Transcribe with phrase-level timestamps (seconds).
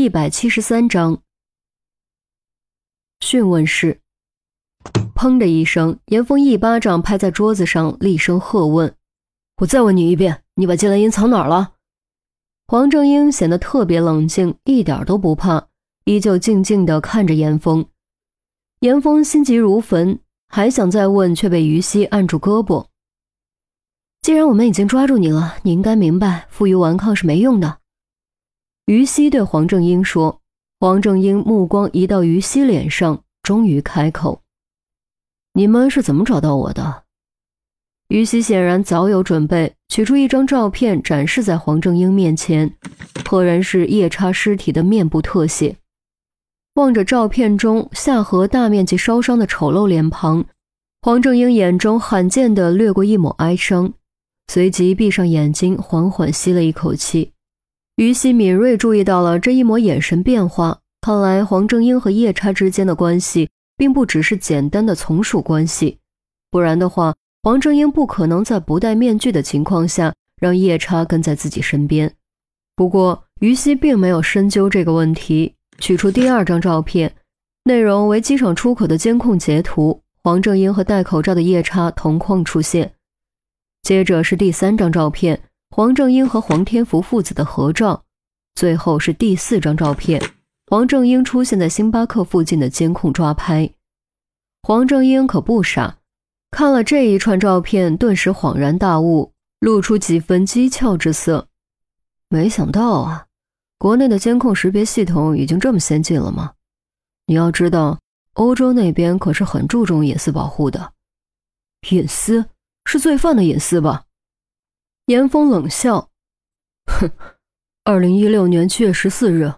[0.00, 1.22] 一百七十三章
[3.18, 4.00] 讯问室。
[5.12, 8.94] 砰的一声，严峰一巴掌拍在桌子上，厉声喝问
[9.60, 11.72] ：“我再问你一遍，你把金兰英藏哪儿了？”
[12.68, 15.66] 黄正英显得特别冷静，一点都不怕，
[16.04, 17.84] 依旧静静地看着严峰。
[18.78, 22.86] 严峰心急如焚，还想再问，却被于西按住胳膊。
[24.22, 27.77] 既然我们已经抓住你了，你应该明白，负隅顽抗是没用的。
[28.88, 30.40] 于西对黄正英说。
[30.80, 34.42] 黄正英目光移到于西脸上，终于开口
[35.54, 37.02] ：“你们是怎么找到我的？”
[38.08, 42.72] 于西显然早有准备，取出一张照片展示在黄正英面前，
[43.24, 45.76] 赫然是夜叉尸体的面部特写。
[46.74, 50.46] 望着照片中下颌大面积烧伤的丑陋脸庞，
[51.02, 53.92] 黄正英眼中罕见的掠过一抹哀伤，
[54.46, 57.32] 随即闭上眼睛，缓缓吸了一口气。
[57.98, 65.98] 于西敏锐注意到了这一抹眼神变化，看来黄正英和夜叉之间的关系并不只是简单的从属关系，
[66.48, 72.14] 不然的话，黄正英不可能在不戴面具的情况下让夜叉跟在自己身边。
[72.76, 77.12] 不过，于西并没有深究这个问题，取出第二张照片，
[77.64, 82.92] 内容为机场出口的监控截图，黄正英和戴口罩的夜叉同框出现。
[83.82, 85.40] 接着是第三张照片。
[85.70, 88.04] 黄正英和黄天福父子的合照，
[88.54, 90.20] 最后是第四张照片，
[90.66, 93.70] 黄正英出现在星巴克附近的监控抓拍。
[94.62, 95.98] 黄正英可不傻，
[96.50, 101.46] 看了这一串照片，顿时恍然大悟，露出几分讥诮之色。
[102.28, 103.26] 没想到啊，
[103.78, 106.54] 国内的监控识别系统已经这么先进了吗？
[107.26, 107.98] 你要知道，
[108.32, 110.92] 欧洲那边可是很注重隐私保护的。
[111.90, 112.46] 隐私
[112.86, 114.02] 是罪犯的隐私吧？
[115.08, 116.10] 严峰冷笑
[116.84, 117.10] ：“哼，
[117.82, 119.50] 二零一六年七月十四日，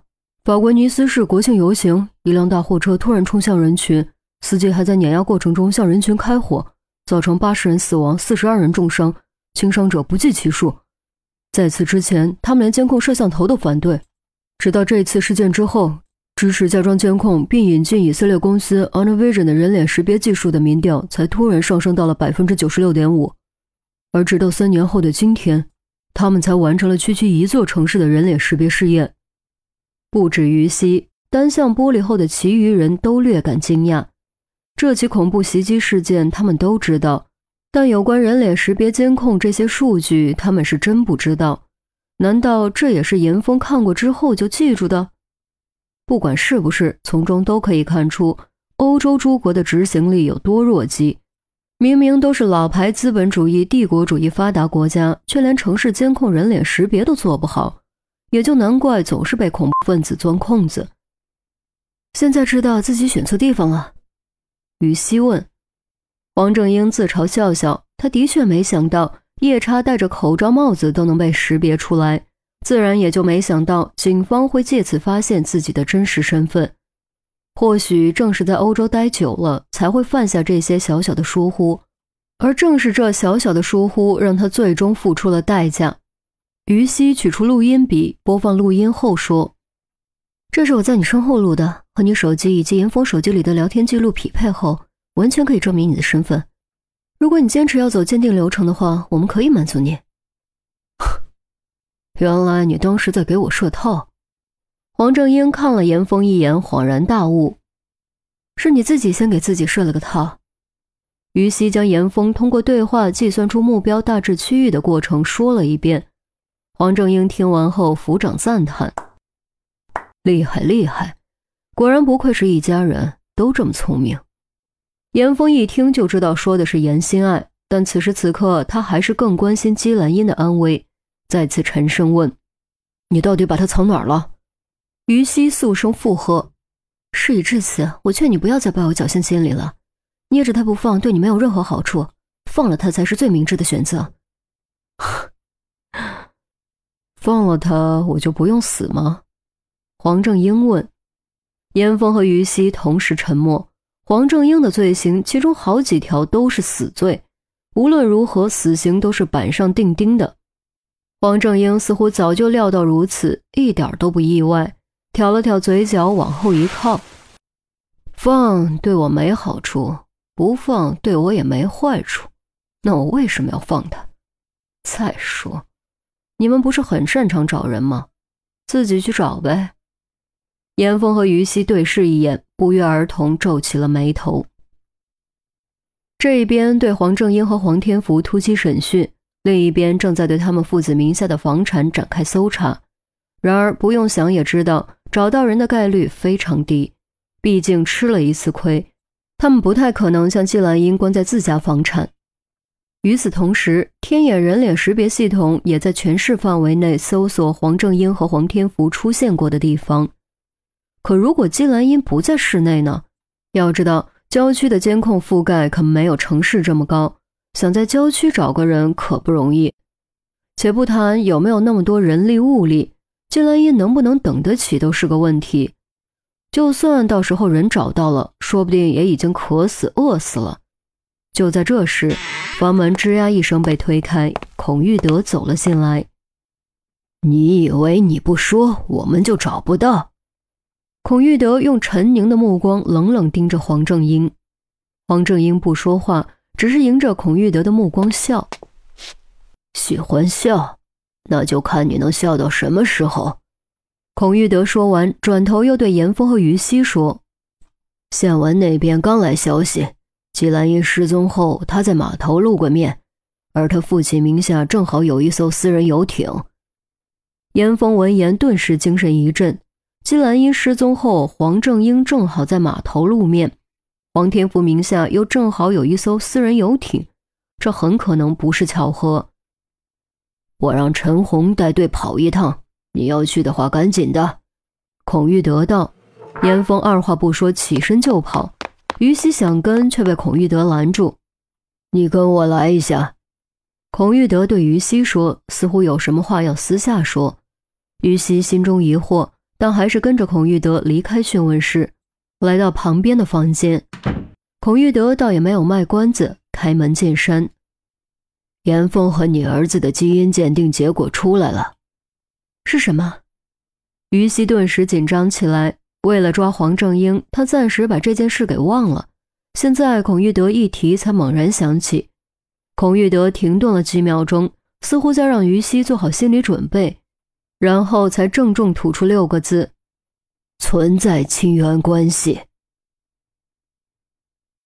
[0.44, 4.08] 法国尼斯市国庆游行，一辆大货车突然冲向人群，
[4.42, 6.64] 司机还在碾压过程中向人群开火，
[7.04, 9.12] 造成八十人死亡，四十二人重伤，
[9.54, 10.72] 轻伤者不计其数。
[11.50, 14.00] 在此之前，他们连监控摄像头都反对，
[14.58, 15.98] 直到这次事件之后，
[16.36, 23.32] 支持加装监控并引进以色列公司 onovision 的人脸识别技术的民调才突然上升到了百分之九十六点五。”
[24.12, 25.68] 而直到三年后的今天，
[26.12, 29.14] 他们才完成了区区一座城市的人脸识别试验。
[30.10, 34.06] 不止于西，单向玻璃后的其余人都略感惊讶。
[34.74, 37.26] 这起恐怖袭击事件他们都知道，
[37.70, 41.66] 但有关人脸识别监控这些数据，他们是真不知道。
[42.16, 45.10] 难道这也是严峰看过之后就记住的？
[46.04, 48.36] 不管是不是，从中都可以看出
[48.76, 51.18] 欧洲诸国的执行力有多弱鸡。
[51.82, 57.80] 明明都是老牌资本主义、帝国主义发达国家，却连城市监控人脸识别都做不好，
[58.32, 60.88] 也就难怪总是被恐怖分子钻空子。
[62.12, 63.94] 现在知道自己选错地方了，
[64.80, 65.46] 于西问。
[66.34, 72.26] 王正英自嘲笑笑，他的确没想到夜叉戴着口罩帽子都能被识别出来，
[72.60, 76.74] 自然也就没想到警方会借此发现自己的真实身份。
[77.60, 81.78] 或许正是在欧洲待久了，才会犯下这些小小的疏忽，
[82.38, 85.98] 而正是这小小的疏忽，让他最终付出了代价。
[86.64, 89.56] 于西取出录音笔，播放录音后说
[90.50, 96.42] ：“这是我在你身后录的，和你手机以及严峰手机里的聊天记录匹配后，完全可以证明你的身份。
[97.18, 99.98] 如果你坚持要走鉴定流程的话，我们可以满足你。”
[102.18, 104.08] 原来你当时在给我设套。
[105.00, 107.56] 黄正英看了严峰一眼，恍然大悟
[108.60, 110.40] ：“是你自己先给自己设了个套。”
[111.32, 116.08] 于西将严峰通过对话计算出目标大致区域的过程说了一遍。
[116.74, 118.92] 黄正英听完后抚掌赞叹
[120.22, 121.16] ：“厉害厉害，
[121.74, 124.20] 果然不愧是一家人，都这么聪明。”
[125.12, 130.84] 严峰一听就知道说的是严心爱，但此时此刻他还是更关心姬兰英的安危，
[131.26, 132.36] 再次沉声问
[133.08, 134.32] ：“你到底把她藏哪儿了？”
[135.14, 136.52] 于西肃声附和
[137.12, 139.74] ：“事已至此，我劝你不要再抱有侥幸心理了。
[140.28, 142.06] 捏着他不放，对你没有任何好处，
[142.50, 144.12] 放了他才是最明智的选择。
[147.20, 149.22] 放了他，我就不用死吗？”
[149.98, 150.88] 黄正英问。
[151.74, 153.68] 严峰和于西同时沉默。
[154.04, 157.22] 黄正英的罪行，其中好几条都是死罪，
[157.76, 160.36] 无论如何，死刑都是板上钉钉的。
[161.20, 164.76] 黄正英似乎早就料到如此，一点都不意外。
[165.12, 167.00] 挑了挑嘴角，往后一靠。
[168.12, 169.96] 放对我没好处，
[170.34, 172.28] 不放对我也没坏处。
[172.82, 174.08] 那我为什么要放他？
[174.82, 175.66] 再说，
[176.38, 178.06] 你们不是很擅长找人吗？
[178.66, 179.72] 自己去找呗。
[180.76, 184.46] 严峰和于西对视一眼，不约而同皱起了眉头。
[186.16, 189.10] 这一边对黄正英和黄天福突击审讯，
[189.42, 192.80] 另一边正在对他们父子名下的房产展开搜查。
[193.42, 196.92] 然而，不用想也知道，找到人的概率非常低。
[197.42, 198.86] 毕竟吃了一次亏，
[199.38, 202.10] 他们不太可能将季兰英关在自家房产。
[203.02, 210.10] 与此同时，天眼人脸识别系统也在全市范围内搜索黄正英和黄天福出现过的地方。
[211.02, 213.04] 可如果季兰英不在室内呢？
[213.52, 217.16] 要知道，郊区的监控覆盖可没有城市这么高，
[217.54, 219.72] 想在郊区找个人可不容易。
[220.56, 222.92] 且不谈有没有那么多人力物力，
[223.30, 225.72] 季兰英能不能等得起都是个问题。
[226.50, 230.58] 就算到时候人找到了，说不定也已经渴死、饿死了。
[231.32, 232.10] 就在这时，
[232.58, 236.06] 房门吱呀一声被推开，孔玉德走了进来。
[237.20, 240.10] 你以为你不说，我们就找不到？
[241.04, 244.32] 孔玉德用沉凝的目光冷冷盯着黄正英。
[245.06, 246.26] 黄正英不说话，
[246.58, 248.48] 只是迎着孔玉德的目光笑。
[249.74, 250.79] 喜欢笑，
[251.28, 253.38] 那就看你能笑到什么时候。
[254.14, 257.22] 孔玉德说完，转头又对严峰和于西说
[258.10, 259.88] ：“县文那边刚来消息。”
[260.32, 263.00] 季兰英失踪后，他在码头露过面，
[263.52, 266.44] 而他父亲名下正好有一艘私人游艇。
[267.54, 269.58] 严峰闻言，顿时精神一振。
[270.04, 273.52] 季兰英失踪后，黄正英正好在码头露面，
[274.14, 277.06] 黄天福名下又正好有一艘私人游艇，
[277.58, 279.30] 这很可能不是巧合。
[280.60, 282.62] 我让陈红带队跑一趟，
[282.92, 284.38] 你要去的话，赶紧的。
[285.06, 285.90] 孔玉德道，
[286.42, 288.52] 严峰二话不说，起身就跑。
[288.98, 291.16] 于西想跟，却被孔玉德拦住。
[291.92, 293.14] 你跟我来一下。
[293.90, 297.38] 孔玉德对于西说，似乎有什么话要私下说。
[298.02, 301.90] 于西心中疑惑，但还是跟着孔玉德离开讯问室，
[302.38, 303.82] 来到旁边的房间。
[304.60, 307.48] 孔玉德倒也没有卖关子，开门见山
[308.62, 311.74] ：“严峰和你儿子的基因鉴定结果出来了。”
[312.64, 313.18] 是什么？
[314.10, 315.76] 于西顿时紧张起来。
[316.02, 319.08] 为了抓黄正英，他暂时把这件事给忘了。
[319.52, 322.08] 现在孔玉德一提，才猛然想起。
[322.74, 326.96] 孔玉德停顿了几秒钟，似乎在让于西做好心理准备，
[327.58, 329.72] 然后才郑重吐出六个字
[330.58, 332.40] ：“存在亲缘关系。”